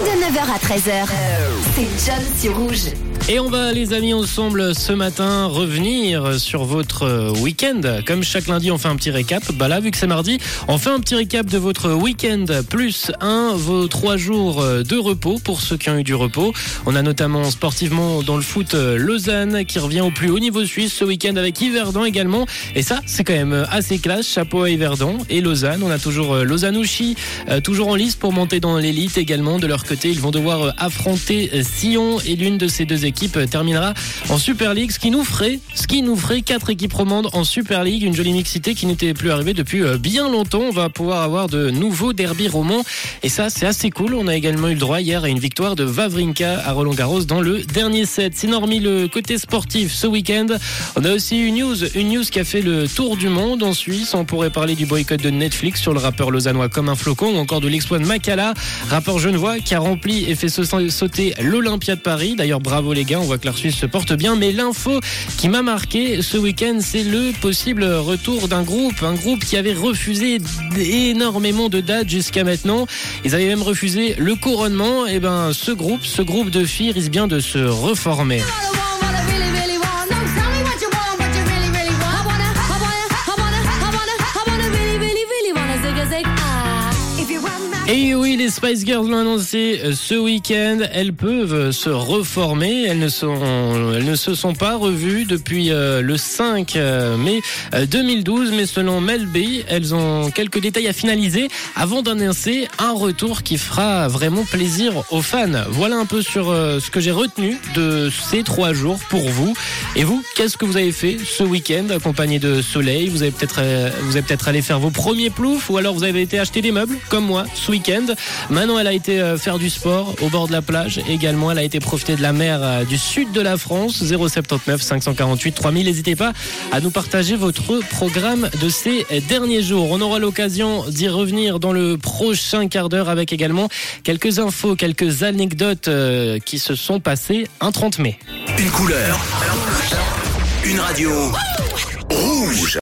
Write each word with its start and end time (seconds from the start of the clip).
De 0.00 0.04
9h 0.04 0.40
à 0.40 0.58
13h, 0.58 1.08
c'est 1.74 2.06
John 2.06 2.24
sur 2.38 2.56
Rouge. 2.56 2.92
Et 3.30 3.38
on 3.40 3.50
va, 3.50 3.72
les 3.72 3.92
amis, 3.92 4.14
ensemble 4.14 4.74
ce 4.74 4.90
matin 4.90 5.44
revenir 5.44 6.40
sur 6.40 6.64
votre 6.64 7.02
euh, 7.02 7.30
week-end. 7.30 7.82
Comme 8.06 8.22
chaque 8.22 8.46
lundi, 8.46 8.70
on 8.70 8.78
fait 8.78 8.88
un 8.88 8.96
petit 8.96 9.10
récap. 9.10 9.42
Bah 9.52 9.68
là, 9.68 9.80
vu 9.80 9.90
que 9.90 9.98
c'est 9.98 10.06
mardi, 10.06 10.38
on 10.66 10.78
fait 10.78 10.88
un 10.88 10.98
petit 10.98 11.14
récap 11.14 11.44
de 11.44 11.58
votre 11.58 11.92
week-end 11.92 12.46
plus 12.70 13.12
un, 13.20 13.52
vos 13.54 13.86
trois 13.86 14.16
jours 14.16 14.62
euh, 14.62 14.82
de 14.82 14.96
repos 14.96 15.38
pour 15.44 15.60
ceux 15.60 15.76
qui 15.76 15.90
ont 15.90 15.98
eu 15.98 16.04
du 16.04 16.14
repos. 16.14 16.54
On 16.86 16.96
a 16.96 17.02
notamment 17.02 17.50
sportivement 17.50 18.22
dans 18.22 18.36
le 18.36 18.42
foot 18.42 18.72
euh, 18.72 18.96
Lausanne 18.96 19.66
qui 19.66 19.78
revient 19.78 20.00
au 20.00 20.10
plus 20.10 20.30
haut 20.30 20.38
niveau 20.38 20.64
suisse 20.64 20.94
ce 20.94 21.04
week-end 21.04 21.36
avec 21.36 21.60
Yverdon 21.60 22.06
également. 22.06 22.46
Et 22.74 22.80
ça, 22.80 23.02
c'est 23.04 23.24
quand 23.24 23.34
même 23.34 23.66
assez 23.70 23.98
classe. 23.98 24.26
Chapeau 24.26 24.62
à 24.62 24.70
Yverdon 24.70 25.18
et 25.28 25.42
Lausanne. 25.42 25.82
On 25.82 25.90
a 25.90 25.98
toujours 25.98 26.34
Lausanne-Ouchy, 26.34 27.16
toujours 27.62 27.88
en 27.88 27.94
lice 27.94 28.16
pour 28.16 28.32
monter 28.32 28.58
dans 28.58 28.78
l'élite 28.78 29.18
également. 29.18 29.58
De 29.58 29.66
leur 29.66 29.84
côté, 29.84 30.08
ils 30.08 30.20
vont 30.20 30.30
devoir 30.30 30.72
affronter 30.78 31.50
Sion 31.62 32.20
et 32.20 32.34
l'une 32.34 32.56
de 32.56 32.68
ces 32.68 32.86
deux 32.86 33.04
équipes 33.04 33.17
terminera 33.26 33.94
en 34.28 34.38
Super 34.38 34.74
League, 34.74 34.90
ce 34.92 34.98
qui 34.98 35.10
nous 35.10 35.24
ferait, 35.24 35.58
ce 35.74 35.86
qui 35.86 36.02
nous 36.02 36.16
ferait 36.16 36.42
quatre 36.42 36.70
équipes 36.70 36.92
romandes 36.92 37.28
en 37.32 37.44
Super 37.44 37.84
League, 37.84 38.02
une 38.02 38.14
jolie 38.14 38.32
mixité 38.32 38.74
qui 38.74 38.86
n'était 38.86 39.14
plus 39.14 39.30
arrivée 39.30 39.54
depuis 39.54 39.82
euh, 39.82 39.98
bien 39.98 40.28
longtemps. 40.30 40.62
On 40.62 40.70
va 40.70 40.88
pouvoir 40.88 41.22
avoir 41.22 41.48
de 41.48 41.70
nouveaux 41.70 42.12
derby 42.12 42.48
romans 42.48 42.84
et 43.22 43.28
ça 43.28 43.50
c'est 43.50 43.66
assez 43.66 43.90
cool. 43.90 44.14
On 44.14 44.28
a 44.28 44.34
également 44.34 44.68
eu 44.68 44.74
le 44.74 44.80
droit 44.80 45.00
hier 45.00 45.24
à 45.24 45.28
une 45.28 45.38
victoire 45.38 45.76
de 45.76 45.84
Vavrinka 45.84 46.62
à 46.64 46.72
Roland 46.72 46.94
Garros 46.94 47.24
dans 47.24 47.40
le 47.40 47.62
dernier 47.62 48.06
set. 48.06 48.34
C'est 48.36 48.52
hormis 48.52 48.80
le 48.80 49.08
côté 49.08 49.38
sportif 49.38 49.92
ce 49.92 50.06
week-end, 50.06 50.46
on 50.96 51.04
a 51.04 51.12
aussi 51.12 51.38
une 51.38 51.56
news, 51.56 51.84
une 51.96 52.10
news 52.10 52.22
qui 52.22 52.38
a 52.38 52.44
fait 52.44 52.62
le 52.62 52.86
tour 52.86 53.16
du 53.16 53.28
monde 53.28 53.62
en 53.62 53.72
Suisse. 53.72 54.14
On 54.14 54.24
pourrait 54.24 54.50
parler 54.50 54.74
du 54.74 54.86
boycott 54.86 55.20
de 55.20 55.30
Netflix 55.30 55.80
sur 55.80 55.92
le 55.92 55.98
rappeur 55.98 56.30
lausannois 56.30 56.68
comme 56.68 56.88
un 56.88 56.94
flocon 56.94 57.34
ou 57.34 57.38
encore 57.38 57.60
de 57.60 57.68
l'exploit 57.68 57.98
de 57.98 58.04
Makala, 58.04 58.54
rappeur 58.88 59.18
genevois 59.18 59.58
qui 59.58 59.74
a 59.74 59.80
rempli 59.80 60.30
et 60.30 60.34
fait 60.34 60.48
sauter 60.48 61.34
l'Olympia 61.40 61.96
de 61.96 62.00
Paris. 62.00 62.34
D'ailleurs 62.36 62.60
bravo 62.60 62.92
les 62.92 63.04
on 63.16 63.22
voit 63.22 63.38
que 63.38 63.46
la 63.46 63.52
Suisse 63.52 63.76
se 63.76 63.86
porte 63.86 64.12
bien. 64.12 64.36
Mais 64.36 64.52
l'info 64.52 65.00
qui 65.36 65.48
m'a 65.48 65.62
marqué 65.62 66.22
ce 66.22 66.36
week-end, 66.36 66.78
c'est 66.80 67.04
le 67.04 67.32
possible 67.40 67.84
retour 67.84 68.48
d'un 68.48 68.62
groupe. 68.62 69.02
Un 69.02 69.14
groupe 69.14 69.44
qui 69.44 69.56
avait 69.56 69.72
refusé 69.72 70.38
énormément 70.76 71.68
de 71.68 71.80
dates 71.80 72.08
jusqu'à 72.08 72.44
maintenant. 72.44 72.86
Ils 73.24 73.34
avaient 73.34 73.46
même 73.46 73.62
refusé 73.62 74.14
le 74.18 74.34
couronnement. 74.34 75.06
Et 75.06 75.14
eh 75.14 75.20
ben, 75.20 75.52
ce 75.52 75.72
groupe, 75.72 76.04
ce 76.04 76.22
groupe 76.22 76.50
de 76.50 76.64
filles 76.64 76.92
risque 76.92 77.10
bien 77.10 77.26
de 77.26 77.40
se 77.40 77.58
reformer. 77.58 78.42
Et 87.90 88.14
oui, 88.14 88.36
les 88.36 88.50
Spice 88.50 88.84
Girls 88.84 89.08
l'ont 89.08 89.20
annoncé 89.20 89.80
euh, 89.82 89.94
ce 89.94 90.14
week-end. 90.14 90.80
Elles 90.92 91.14
peuvent 91.14 91.70
se 91.70 91.88
reformer. 91.88 92.84
Elles 92.84 92.98
ne, 92.98 93.08
sont, 93.08 93.94
elles 93.94 94.04
ne 94.04 94.14
se 94.14 94.34
sont 94.34 94.52
pas 94.52 94.76
revues 94.76 95.24
depuis 95.24 95.70
euh, 95.70 96.02
le 96.02 96.18
5 96.18 96.76
euh, 96.76 97.16
mai 97.16 97.40
2012. 97.90 98.52
Mais 98.52 98.66
selon 98.66 99.00
Mel 99.00 99.24
B, 99.24 99.62
elles 99.68 99.94
ont 99.94 100.30
quelques 100.30 100.60
détails 100.60 100.86
à 100.86 100.92
finaliser 100.92 101.48
avant 101.76 102.02
d'annoncer 102.02 102.68
un 102.78 102.92
retour 102.92 103.42
qui 103.42 103.56
fera 103.56 104.06
vraiment 104.06 104.44
plaisir 104.44 104.92
aux 105.10 105.22
fans. 105.22 105.46
Voilà 105.70 105.96
un 105.96 106.04
peu 106.04 106.20
sur 106.20 106.48
ce 106.48 106.90
que 106.90 107.00
j'ai 107.00 107.10
retenu 107.10 107.56
de 107.74 108.10
ces 108.10 108.42
trois 108.42 108.74
jours 108.74 108.98
pour 109.08 109.26
vous. 109.30 109.54
Et 109.96 110.04
vous, 110.04 110.22
qu'est-ce 110.36 110.58
que 110.58 110.66
vous 110.66 110.76
avez 110.76 110.92
fait 110.92 111.16
ce 111.24 111.42
week-end 111.42 111.86
accompagné 111.88 112.38
de 112.38 112.60
soleil? 112.60 113.08
Vous 113.08 113.22
avez 113.22 113.32
peut-être 113.32 113.62
peut-être 114.12 114.48
allé 114.48 114.60
faire 114.60 114.78
vos 114.78 114.90
premiers 114.90 115.30
ploufs 115.30 115.70
ou 115.70 115.78
alors 115.78 115.94
vous 115.94 116.04
avez 116.04 116.20
été 116.20 116.38
acheter 116.38 116.60
des 116.60 116.72
meubles 116.72 116.98
comme 117.08 117.24
moi 117.24 117.44
ce 117.54 117.77
week-end 117.78 118.14
elle 118.78 118.86
a 118.86 118.92
été 118.92 119.20
euh, 119.20 119.36
faire 119.36 119.58
du 119.58 119.70
sport 119.70 120.14
au 120.22 120.28
bord 120.28 120.46
de 120.46 120.52
la 120.52 120.62
plage. 120.62 121.00
Également, 121.08 121.50
elle 121.50 121.58
a 121.58 121.62
été 121.62 121.80
profiter 121.80 122.16
de 122.16 122.22
la 122.22 122.32
mer 122.32 122.60
euh, 122.62 122.84
du 122.84 122.98
sud 122.98 123.32
de 123.32 123.40
la 123.40 123.56
France. 123.56 124.02
079 124.04 124.82
548 124.82 125.52
3000. 125.52 125.86
N'hésitez 125.86 126.16
pas 126.16 126.32
à 126.72 126.80
nous 126.80 126.90
partager 126.90 127.36
votre 127.36 127.80
programme 127.88 128.48
de 128.60 128.68
ces 128.68 129.06
derniers 129.28 129.62
jours. 129.62 129.88
On 129.90 130.00
aura 130.00 130.18
l'occasion 130.18 130.84
d'y 130.88 131.08
revenir 131.08 131.60
dans 131.60 131.72
le 131.72 131.96
prochain 131.96 132.68
quart 132.68 132.88
d'heure 132.88 133.08
avec 133.08 133.32
également 133.32 133.68
quelques 134.02 134.38
infos, 134.38 134.74
quelques 134.76 135.22
anecdotes 135.22 135.88
euh, 135.88 136.38
qui 136.38 136.58
se 136.58 136.74
sont 136.74 137.00
passées 137.00 137.46
un 137.60 137.72
30 137.72 137.98
mai. 137.98 138.18
Une 138.58 138.70
couleur. 138.70 139.18
Une 140.64 140.80
radio. 140.80 141.10
Rouge. 142.10 142.76